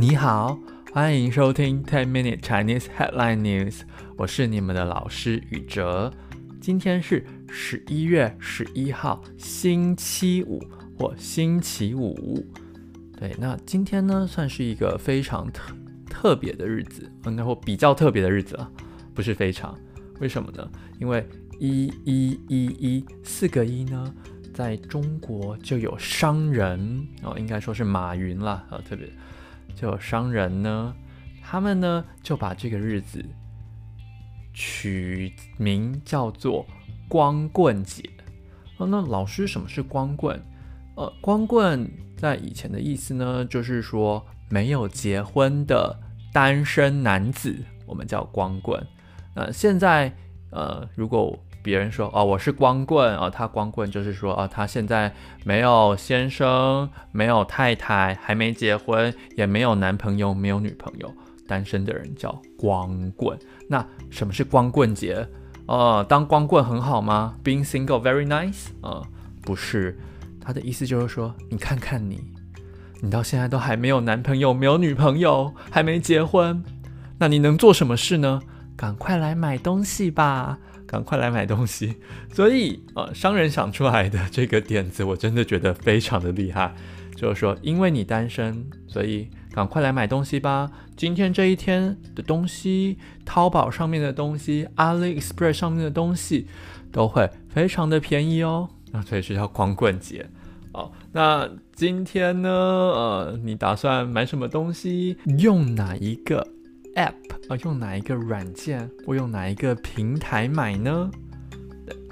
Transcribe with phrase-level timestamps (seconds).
[0.00, 0.56] 你好，
[0.92, 3.80] 欢迎收听 Ten Minute Chinese Headline News，
[4.16, 6.12] 我是你们的老师宇哲。
[6.60, 10.62] 今天是十一月十一号，星期五
[10.96, 12.46] 或星期五。
[13.18, 15.74] 对，那今天呢，算是一个非常特
[16.08, 18.70] 特别的日子，应该或比较特别的日子啊，
[19.12, 19.76] 不是非常。
[20.20, 20.70] 为什么呢？
[21.00, 21.28] 因为
[21.58, 24.14] 一一一一四个一呢，
[24.54, 29.10] 在中国就有商人哦，应该说是马云了啊，特别
[29.80, 30.92] 就有商人呢，
[31.40, 33.24] 他们呢就把这个日子
[34.52, 36.66] 取名叫做
[37.08, 38.02] 光棍节。
[38.78, 40.42] 哦，那老师，什么是光棍？
[40.96, 45.96] 呃，光棍在以前的意思呢，就是说没有结婚的
[46.32, 48.84] 单身男子，我们叫光棍。
[49.34, 50.12] 呃，现在
[50.50, 55.12] 呃，如果别人说哦，我是光棍哦，他光棍就是说哦，他现在
[55.44, 61.12] 没有先生，没有太太，还没结婚，也没有男朋友，没有女朋友，
[61.46, 63.38] 单身的人叫光棍。
[63.68, 65.28] 那什么是光棍节？
[65.66, 68.68] 呃，当光棍很好吗？Being single very nice？
[68.80, 69.06] 呃，
[69.42, 69.98] 不是，
[70.40, 72.24] 他的意思就是说，你看看你，
[73.02, 76.64] 你到现在都还没有男朋友，没有女朋友，还没结婚，
[77.18, 78.40] 那你能做什么事呢？
[78.74, 80.58] 赶快来买东西吧！
[80.88, 81.94] 赶快来买东西，
[82.34, 86.74] 所以呃，商人想出来的这个点子，我真的觉得非常的厉害。
[87.14, 90.70] 就是说，因为你单身，所以赶快来买东西吧。
[90.96, 96.46] 今天这一天的东西，淘宝上面的东西，AliExpress 上面的东西，
[96.92, 98.68] 都会非常的便宜哦。
[98.92, 100.26] 那所以是叫光棍节。
[100.72, 105.16] 好，那今天呢，呃，你打算买什么东西？
[105.38, 106.46] 用哪一个
[106.98, 107.14] ？App
[107.48, 111.08] 啊，用哪一个软件或用哪一个平台买呢？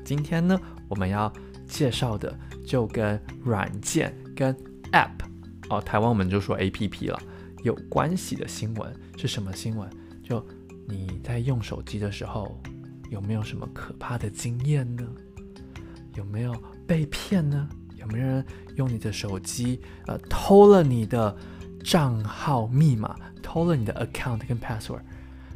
[0.05, 0.57] 今天呢，
[0.87, 1.33] 我们要
[1.67, 2.33] 介绍的
[2.65, 4.55] 就跟软件跟
[4.93, 5.11] App
[5.69, 7.21] 哦，台湾我们就说 APP 了，
[7.65, 9.91] 有关系的新闻是什么新闻？
[10.23, 10.47] 就
[10.87, 12.63] 你在用手机的时候，
[13.11, 15.05] 有没有什么可怕的经验呢？
[16.15, 16.55] 有没有
[16.87, 17.69] 被骗呢？
[17.97, 18.47] 有没有人
[18.77, 21.37] 用你的手机呃偷了你的
[21.83, 23.17] 账号密码？
[23.57, 25.01] 偷了你的 account 跟 password，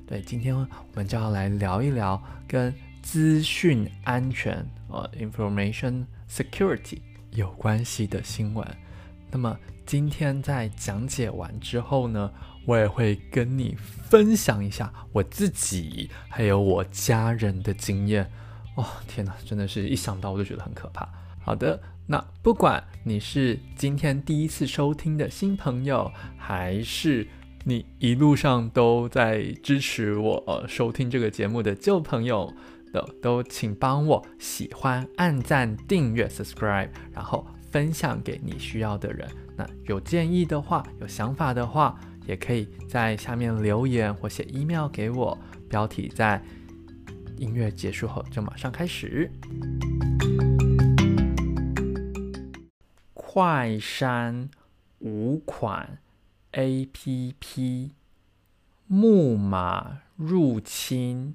[0.06, 2.18] 对，今天我们就要来聊一聊
[2.48, 6.96] 跟资讯安全呃 information security
[7.32, 8.66] 有关系的新闻。
[9.30, 12.32] 那么今天在讲解完之后呢，
[12.64, 13.76] 我也会跟你
[14.08, 18.26] 分享一下我自己还有我家人的经验。
[18.76, 21.06] 哦，天哪，真的是一想到我就觉得很可怕。
[21.44, 27.28] 好的，那不管你是今天第一次收听的新朋友，还是
[27.62, 32.50] 你一路上都在支持我，呃，收听这个节目的旧朋友
[32.90, 39.28] 的都，请帮我喜欢、按赞、订阅、subscribe，然后分享给你需要的人。
[39.58, 45.38] 那有建议的话，有想法的话，也可以在下面留言或写 email 给我。
[45.68, 46.42] 标题在
[47.36, 49.30] 音乐结束后就马上开始。
[53.12, 54.48] 快删
[55.00, 55.98] 五款。
[56.52, 57.90] APP
[58.88, 61.34] 木马入侵，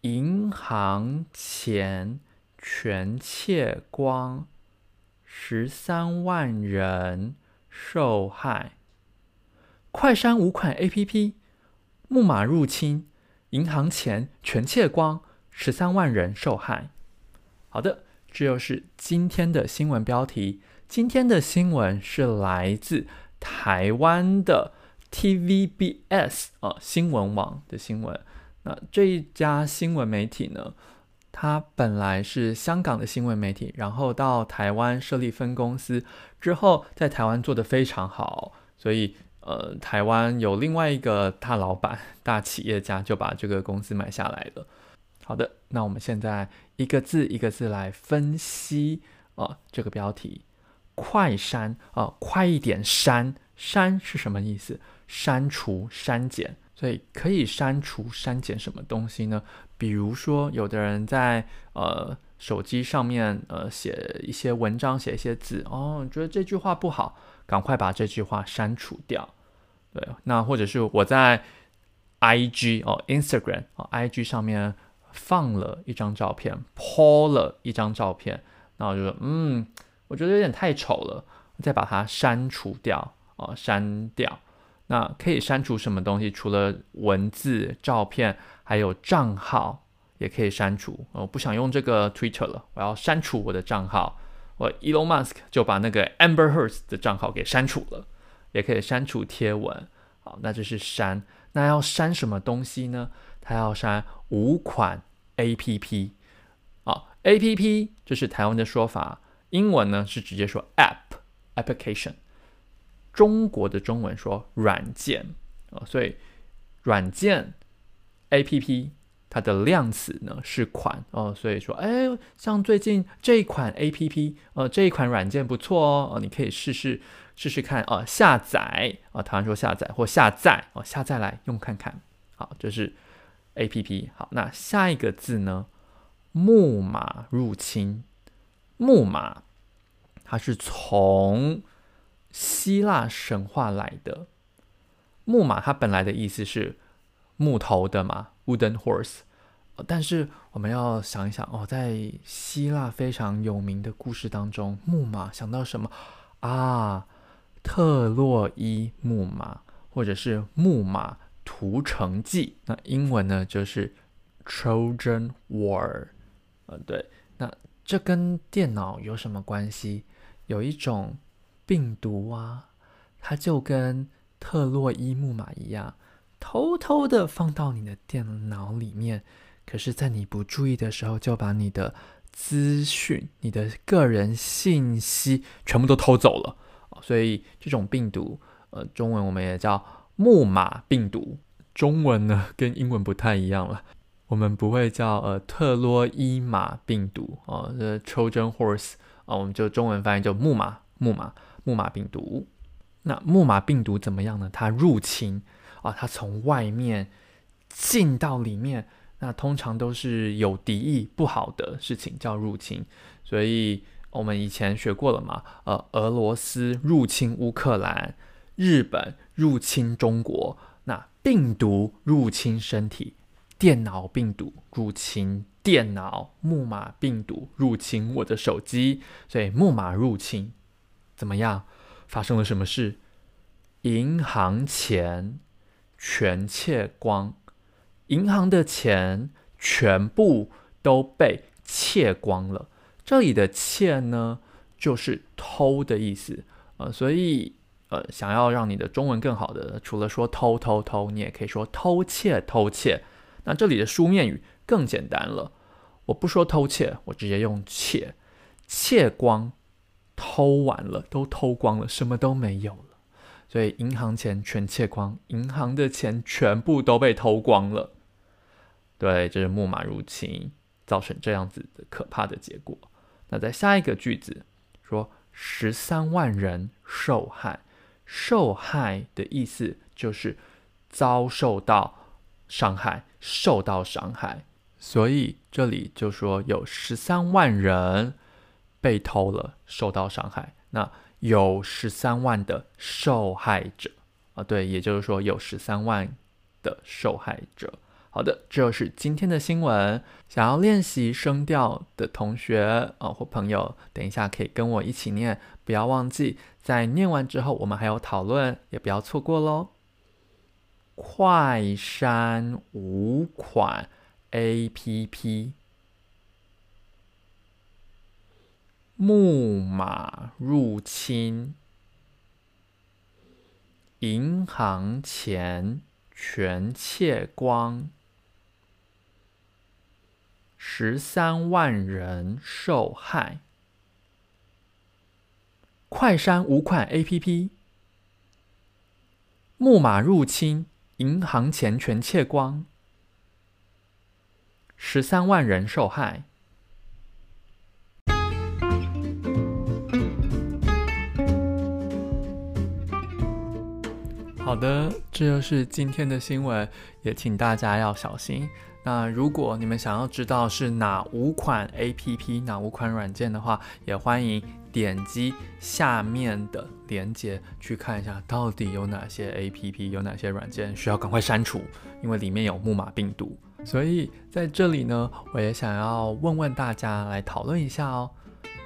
[0.00, 2.20] 银行钱
[2.56, 4.46] 全窃光，
[5.24, 7.34] 十三万人
[7.68, 8.72] 受害。
[9.90, 11.34] 快删五款 APP，
[12.08, 13.06] 木马入侵，
[13.50, 15.20] 银行钱全窃光，
[15.50, 16.88] 十三万人受害。
[17.68, 20.62] 好的，这就是今天的新闻标题。
[20.88, 23.06] 今天的新闻是来自。
[23.40, 24.72] 台湾的
[25.10, 28.20] TVBS 啊，新闻网的新闻。
[28.64, 30.74] 那这一家新闻媒体呢，
[31.32, 36.04] 它本来是香港的新闻媒体，然后到台湾设立分公司
[36.40, 44.66] 之后，在台湾做得非常好，所以呃，台湾有另外一个大老板、大企业家就把这个公司买下来了。
[45.24, 49.00] 好的，那我们现在一个字一个字来分析
[49.36, 50.42] 啊，这个标题。
[51.00, 53.32] 快删啊，快一点删！
[53.54, 54.80] 删是什么意思？
[55.06, 59.40] 删除、删减，所以可以删除、删减什么东西呢？
[59.76, 67.16] 比如说，有的人在呃手机上面呃写一些文章，写一些字，哦，觉得这句话不好，
[67.46, 69.28] 赶快把这句话删除掉。
[69.92, 71.44] 对，那或者是我在
[72.20, 74.74] IG 哦，Instagram 哦，IG 上面
[75.12, 78.42] 放了一张照片，po 了一张照片，
[78.78, 79.66] 那我就说，嗯。
[80.08, 81.24] 我觉得有点太丑了，
[81.62, 82.98] 再把它删除掉
[83.36, 84.40] 啊、哦，删掉。
[84.88, 86.30] 那可以删除什么东西？
[86.30, 89.86] 除了文字、照片，还有账号
[90.18, 91.06] 也可以删除。
[91.12, 94.18] 我不想用这个 Twitter 了，我要删除我的账号。
[94.56, 98.06] 我 Elon Musk 就把那个 Amber Heard 的账号给删除了。
[98.52, 99.86] 也可以删除贴文。
[100.20, 101.22] 好，那就是删。
[101.52, 103.10] 那要删什么东西呢？
[103.42, 105.02] 它要删五款
[105.36, 106.12] APP。
[106.84, 111.18] 啊，APP 这是台湾的说法，英文呢是直接说 App
[111.54, 112.14] Application，
[113.12, 115.34] 中国的中文说软件
[115.70, 116.16] 啊，所以
[116.82, 117.54] 软件
[118.30, 118.90] APP。
[119.30, 122.08] 它的量词呢是款哦，所以说，哎，
[122.38, 126.98] 像最近这一款 APP，呃，这一款软件不错哦，哦，你可以试试
[127.36, 132.00] 试试看哦，下载啊，台湾说下载或下载哦，下载来用看看。
[132.36, 132.96] 好，这是
[133.56, 134.08] APP。
[134.16, 135.66] 好，那下一个字呢？
[136.32, 138.04] 木马入侵。
[138.78, 139.42] 木马，
[140.24, 141.62] 它是从
[142.30, 144.26] 希腊神话来的。
[145.24, 146.78] 木马它本来的意思是
[147.36, 148.28] 木头的嘛。
[148.46, 149.18] Wooden horse，
[149.86, 155.90] 但是我们要想一想哦，在希腊非常有名的故事当中，木马想到什么
[156.40, 157.06] 啊？
[157.62, 159.60] 特洛伊木马，
[159.90, 162.56] 或者是木马屠城记。
[162.64, 163.94] 那英文呢就是
[164.46, 166.08] Trojan War。
[166.64, 167.04] 呃，对，
[167.36, 167.52] 那
[167.88, 170.04] 这跟电脑有什么关系？
[170.44, 171.16] 有一种
[171.64, 172.68] 病毒啊，
[173.18, 175.94] 它就跟特洛伊木马一样。
[176.38, 179.24] 偷偷的放到你的电脑里面，
[179.64, 181.94] 可是，在你不注意的时候，就把你的
[182.30, 186.58] 资讯、你的个人信息全部都偷走了。
[187.00, 188.38] 所以，这种病毒，
[188.68, 189.82] 呃，中文我们也叫
[190.16, 191.38] 木马病毒。
[191.72, 193.82] 中文呢，跟英文不太一样了，
[194.28, 198.94] 我们不会叫呃特洛伊马病毒啊，呃，Trojan horse
[199.26, 201.34] 啊，我们就中文翻译就木马、木马、
[201.64, 202.46] 木马病毒。
[203.02, 204.48] 那木马病毒怎么样呢？
[204.52, 205.42] 它入侵。
[205.80, 207.08] 啊，它从外面
[207.68, 208.88] 进到里面，
[209.20, 212.84] 那通常都是有敌意、不好的事情叫入侵。
[213.22, 218.16] 所以我们以前学过了嘛，呃，俄罗斯入侵乌克兰，
[218.56, 223.14] 日本入侵中国，那病毒入侵身体，
[223.58, 230.52] 电脑病毒入侵电脑，木马病毒入侵我的手机，所以木马入侵
[231.16, 231.64] 怎么样？
[232.06, 232.98] 发生了什么事？
[233.82, 235.40] 银行钱。
[236.00, 237.34] 全窃光，
[238.06, 240.48] 银行的钱全部
[240.80, 242.68] 都被窃光了。
[243.04, 244.38] 这里的“窃”呢，
[244.78, 246.44] 就是偷的意思。
[246.76, 247.56] 呃，所以
[247.88, 253.02] 呃，想要让你的中文更好的，除了说偷偷偷，你也可以说偷窃偷窃。
[253.44, 255.52] 那这里的书面语更简单了，
[256.06, 258.14] 我不说偷窃，我直接用窃，
[258.66, 259.52] 窃光，
[260.16, 262.98] 偷完了，都偷光了，什么都没有了。
[263.48, 267.94] 所以银行钱全窃光，银行的钱全部都被偷光了。
[268.98, 270.52] 对，这是木马入侵
[270.86, 272.76] 造成这样子的可怕的结果。
[273.28, 274.44] 那在下一个句子
[274.82, 277.60] 说十三万人受害，
[278.04, 280.36] 受害的意思就是
[280.90, 281.98] 遭受到
[282.48, 284.44] 伤害，受到伤害。
[284.78, 288.14] 所以这里就说有十三万人
[288.80, 290.54] 被偷了，受到伤害。
[290.70, 293.90] 那有十三万的受害者
[294.34, 296.14] 啊，对，也就是说有十三万
[296.62, 297.72] 的受害者。
[298.10, 300.02] 好的，这是今天的新闻。
[300.28, 309.68] 想要练习声调的同学啊或朋友，等一下可以跟我一起念，不要忘记在念完之后我们还有讨论，也不要错过喽。
[311.00, 313.88] 快删五款
[314.32, 315.52] APP。
[318.96, 321.54] 木马入侵，
[324.00, 327.88] 银行钱全窃光，
[330.56, 333.38] 十三万人受害。
[335.88, 337.50] 快删五款 APP，
[339.56, 340.66] 木马入侵，
[340.98, 342.64] 银行钱全窃光，
[344.76, 346.24] 十三万人受害。
[354.40, 356.68] 好的，这就是今天的新闻，
[357.02, 358.48] 也请大家要小心。
[358.82, 371.60] 那如果你们想要知道是哪五款 APP、哪五款软件的话，也欢迎点击下面的链接去看一下，到底有哪些 APP、有哪些软件需要赶快删除，
[372.02, 373.38] 因为里面有木马病毒。
[373.64, 378.10] 所以在这里呢，我也想要问问大家来讨论一下哦，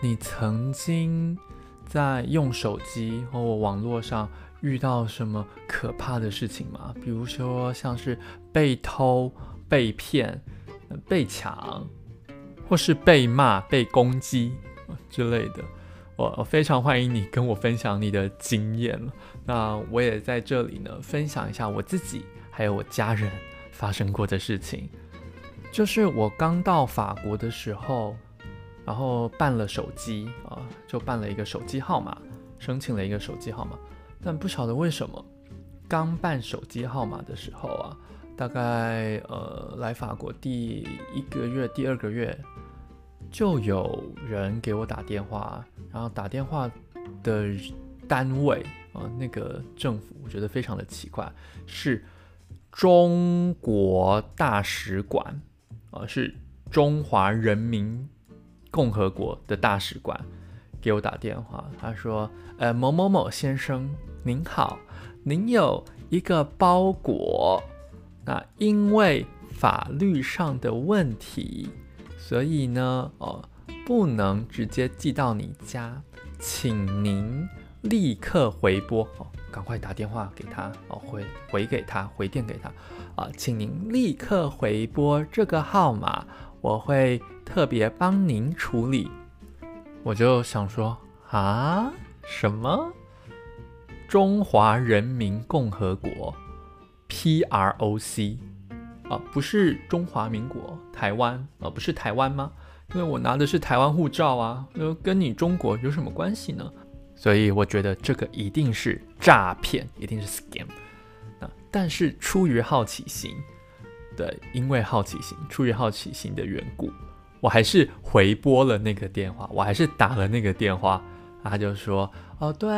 [0.02, 1.36] 你曾经
[1.86, 4.28] 在用手机或网络上，
[4.60, 6.94] 遇到什么可怕的事情吗？
[7.02, 8.18] 比如说像是
[8.52, 9.32] 被偷、
[9.68, 10.38] 被骗、
[11.08, 11.86] 被抢，
[12.68, 14.52] 或是被骂、被攻击
[15.08, 15.64] 之类的。
[16.38, 19.00] 我非常欢迎你跟我分享你的经验。
[19.44, 23.30] 那我也在这里呢，分享一下我自己还有我家人
[23.70, 24.88] 发生过的事情。
[25.72, 28.16] 就是我刚到法国的时候，
[28.84, 32.16] 然后办了手机啊，就办了一个手机号码，
[32.58, 33.78] 申请了一个手机号码，
[34.22, 35.24] 但不晓得为什么，
[35.88, 37.96] 刚办手机号码的时候啊。
[38.34, 42.36] 大概呃，来法国第一个月、第二个月，
[43.32, 46.70] 就有人给我打电话，然后打电话
[47.22, 47.48] 的
[48.06, 48.62] 单位
[48.92, 51.32] 啊、呃，那个政府我觉得非常的奇怪，
[51.66, 52.04] 是
[52.70, 55.26] 中国大使馆
[55.90, 56.34] 啊、呃，是
[56.70, 58.08] 中华人民
[58.70, 60.18] 共和国的大使馆
[60.80, 63.88] 给我打电话，他说：“呃，某某某先生
[64.22, 64.78] 您好，
[65.22, 67.62] 您有一个包裹。”
[68.24, 71.68] 那因为法律上的问题，
[72.24, 73.42] 所以呢，哦，
[73.84, 76.00] 不能直接寄到你家，
[76.38, 77.46] 请您
[77.82, 82.72] 立刻回拨哦，赶快打电话给他哦，回回给他，回电给他
[83.16, 86.24] 啊，请您立刻回拨这个号码，
[86.60, 89.10] 我会特别帮您处理。
[90.04, 90.96] 我就想说
[91.28, 91.92] 啊，
[92.24, 92.92] 什么？
[94.06, 96.34] 中华人民共和国
[97.08, 98.38] ？P R O C
[99.32, 102.52] 不是中华民国台湾啊，不是台湾吗？
[102.94, 106.70] 因为我拿的是台湾护照啊，那跟你中国有什么关系呢？
[107.14, 110.66] 所以我觉得这个一定是诈骗，一定是 scam。
[111.40, 113.34] 那但是出于好奇心，
[114.16, 116.92] 对，因为好奇心，出于好奇心的缘故，
[117.40, 121.02] 我还是回拨了那个电话，我还是打了那个电话，
[121.42, 122.68] 他就说，哦，对，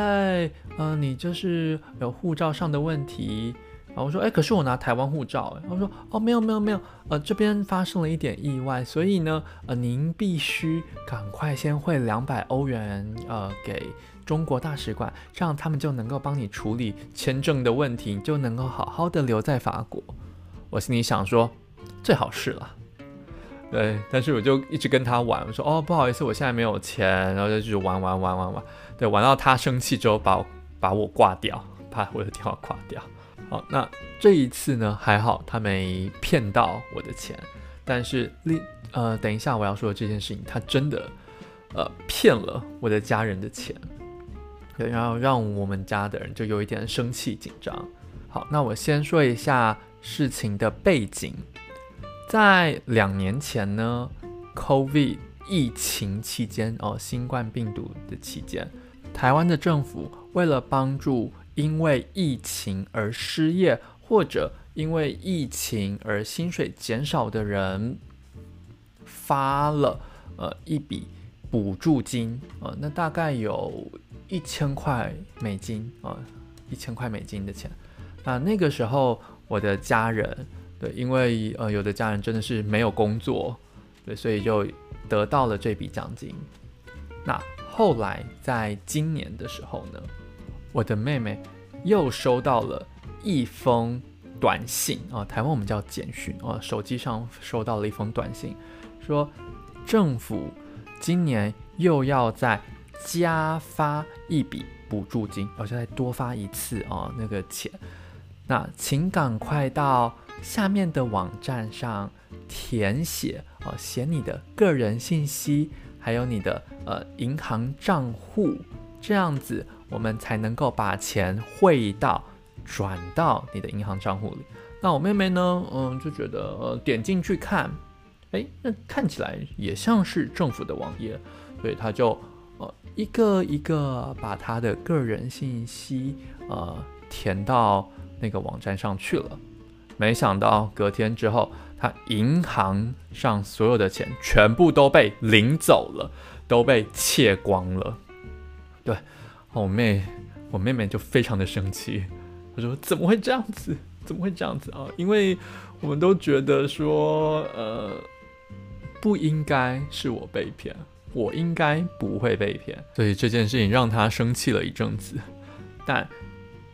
[0.77, 3.53] 嗯、呃，你就是有护照上的问题。
[3.95, 13.87] 然后我说，哎，可是我拿台湾护照，哎，他说，哦，没有没有没有，呃，这边发生了一点意外，所以呢，呃，您必须赶快先汇两百欧元，呃，给
[14.25, 20.03] 中国大使馆，这样他们就能够帮你处理签证的问题，你就能够好好的留在法国。
[20.69, 21.49] 我心里想说，
[22.03, 22.69] 最好是了，
[23.71, 28.63] 对，但是我就一直跟他玩，我说，哦，不好意思，我现在没有钱，然后就继续玩玩玩玩玩，
[28.97, 30.45] 对，玩到他生气之后把我
[30.81, 33.01] 把我挂掉，把我的电话挂掉。
[33.47, 33.87] 好，那
[34.19, 37.37] 这一次呢，还好他没骗到我的钱，
[37.85, 38.59] 但是另
[38.91, 41.09] 呃，等一下我要说的这件事情，他真的
[41.75, 43.75] 呃骗了我的家人的钱，
[44.77, 47.87] 然后让我们家的人就有一点生气紧张。
[48.27, 51.33] 好，那我先说一下事情的背景，
[52.27, 54.09] 在两年前呢
[54.55, 58.67] ，COVID 疫情期间哦，新冠病毒的期间，
[59.13, 61.31] 台湾的政府为了帮助。
[61.55, 67.97] 因为疫情而失业，或者因为疫情而薪水减少的人，
[69.05, 69.99] 发了
[70.37, 71.07] 呃一笔
[71.49, 73.89] 补助金，呃，那大概有
[74.27, 76.17] 一千块美金，呃，
[76.69, 77.71] 一千块美金的钱。
[78.23, 80.45] 那那个时候，我的家人，
[80.79, 83.55] 对，因为呃有的家人真的是没有工作，
[84.05, 84.67] 对，所以就
[85.07, 86.35] 得到了这笔奖金。
[87.23, 90.01] 那后来在今年的时候呢，
[90.75, 91.41] 我的妹妹
[91.85, 92.85] 又收到了
[93.23, 94.01] 一封
[94.41, 98.53] 短信啊，台湾我们叫简讯啊，手机上收到了一封短信，
[98.99, 99.29] 说
[99.85, 100.49] 政府
[100.99, 102.59] 今年又要再
[103.05, 107.71] 加发一笔补助金，而且再多发一次啊那个钱，
[108.45, 112.11] 那请赶快到下面的网站上
[112.49, 118.57] 填写啊，写你的个人信息，还有你的呃银行账户，
[118.99, 119.65] 这样子。
[119.89, 122.23] 我们才能够把钱汇到、
[122.63, 124.39] 转到你的银行账户里。
[124.81, 125.65] 那我妹妹呢？
[125.71, 127.71] 嗯，就觉得呃，点进去看，
[128.31, 131.19] 诶，那看起来也像是政府的网页，
[131.61, 132.17] 所以她就
[132.59, 136.17] 呃一个一个把她的个人信息
[136.49, 136.77] 呃
[137.09, 137.89] 填到
[138.19, 139.39] 那个网站上去了。
[139.97, 146.11] 没想到隔天之后，她银行上所有的钱全部都被领走了，
[146.47, 147.97] 都被窃光了。
[148.83, 148.95] 对。
[149.61, 150.03] 我妹，
[150.51, 152.03] 我妹妹就非常的生气，
[152.55, 153.75] 她说：“怎么会这样子？
[154.05, 154.85] 怎么会这样子啊？
[154.97, 155.37] 因为
[155.79, 157.91] 我们都觉得说，呃，
[159.01, 160.75] 不应该是我被骗，
[161.13, 165.15] 我应该不会被骗，所以这件事情让她生气了一阵子。
[165.85, 166.07] 但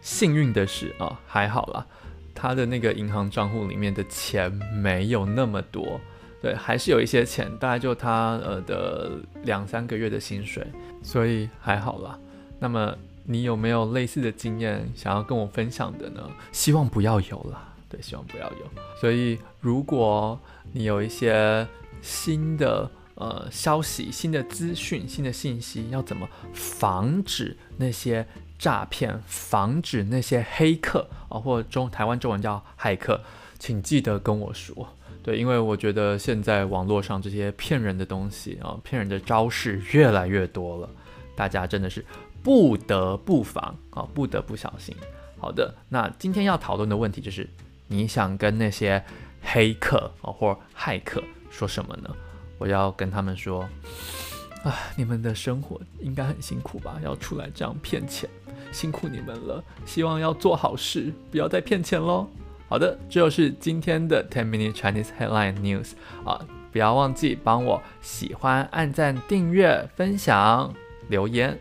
[0.02, 1.86] 幸运的是啊，还好啦，
[2.34, 6.02] 她的那个银行账户里面的钱没有那么多，
[6.42, 9.12] 对，还是有一些钱，大概就她呃的
[9.44, 10.66] 两三个月的薪水，
[11.04, 12.18] 所以还好啦。”
[12.62, 16.22] 那么你有没有类似的经验想要跟我分享的呢？
[16.51, 18.72] 希望不要有啦，对，希望不要有。
[19.00, 20.39] 所以如果
[20.72, 21.68] 你有一些
[22.03, 28.24] 新的呃消息、新的资讯、新的信息，要怎么防止那些
[28.60, 33.20] 诈骗，防止那些黑客啊，或者中台湾中文叫骇客，
[33.58, 34.88] 请记得跟我说。
[35.24, 40.89] 对，因为我觉得现在网络上这些骗人的东西啊，骗人的招式越来越多了，
[41.36, 42.06] 大家真的是
[42.43, 44.95] 不得不防啊，不得不小心。
[45.39, 47.50] 好的，那今天要讨论的问题就是，
[47.88, 49.03] 你想跟那些
[49.41, 52.10] 黑客啊或骇客说什么呢？
[52.57, 53.62] 我要跟他们说，
[54.63, 57.00] 啊，你们的生活应该很辛苦吧？
[57.03, 58.29] 要出来这样骗钱，
[58.71, 59.63] 辛苦你们了。
[59.86, 62.27] 希望要做好事，不要再骗钱喽。
[62.69, 65.91] 好的，这就是今天的 Ten Minute Chinese Headline News
[66.24, 66.39] 啊！
[66.71, 70.74] 不要忘记帮我喜欢、按赞、订阅、分享、
[71.10, 71.60] 留言，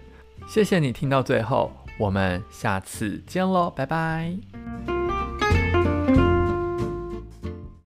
[0.53, 5.00] 谢谢你听到最后，我们下次见喽，拜拜。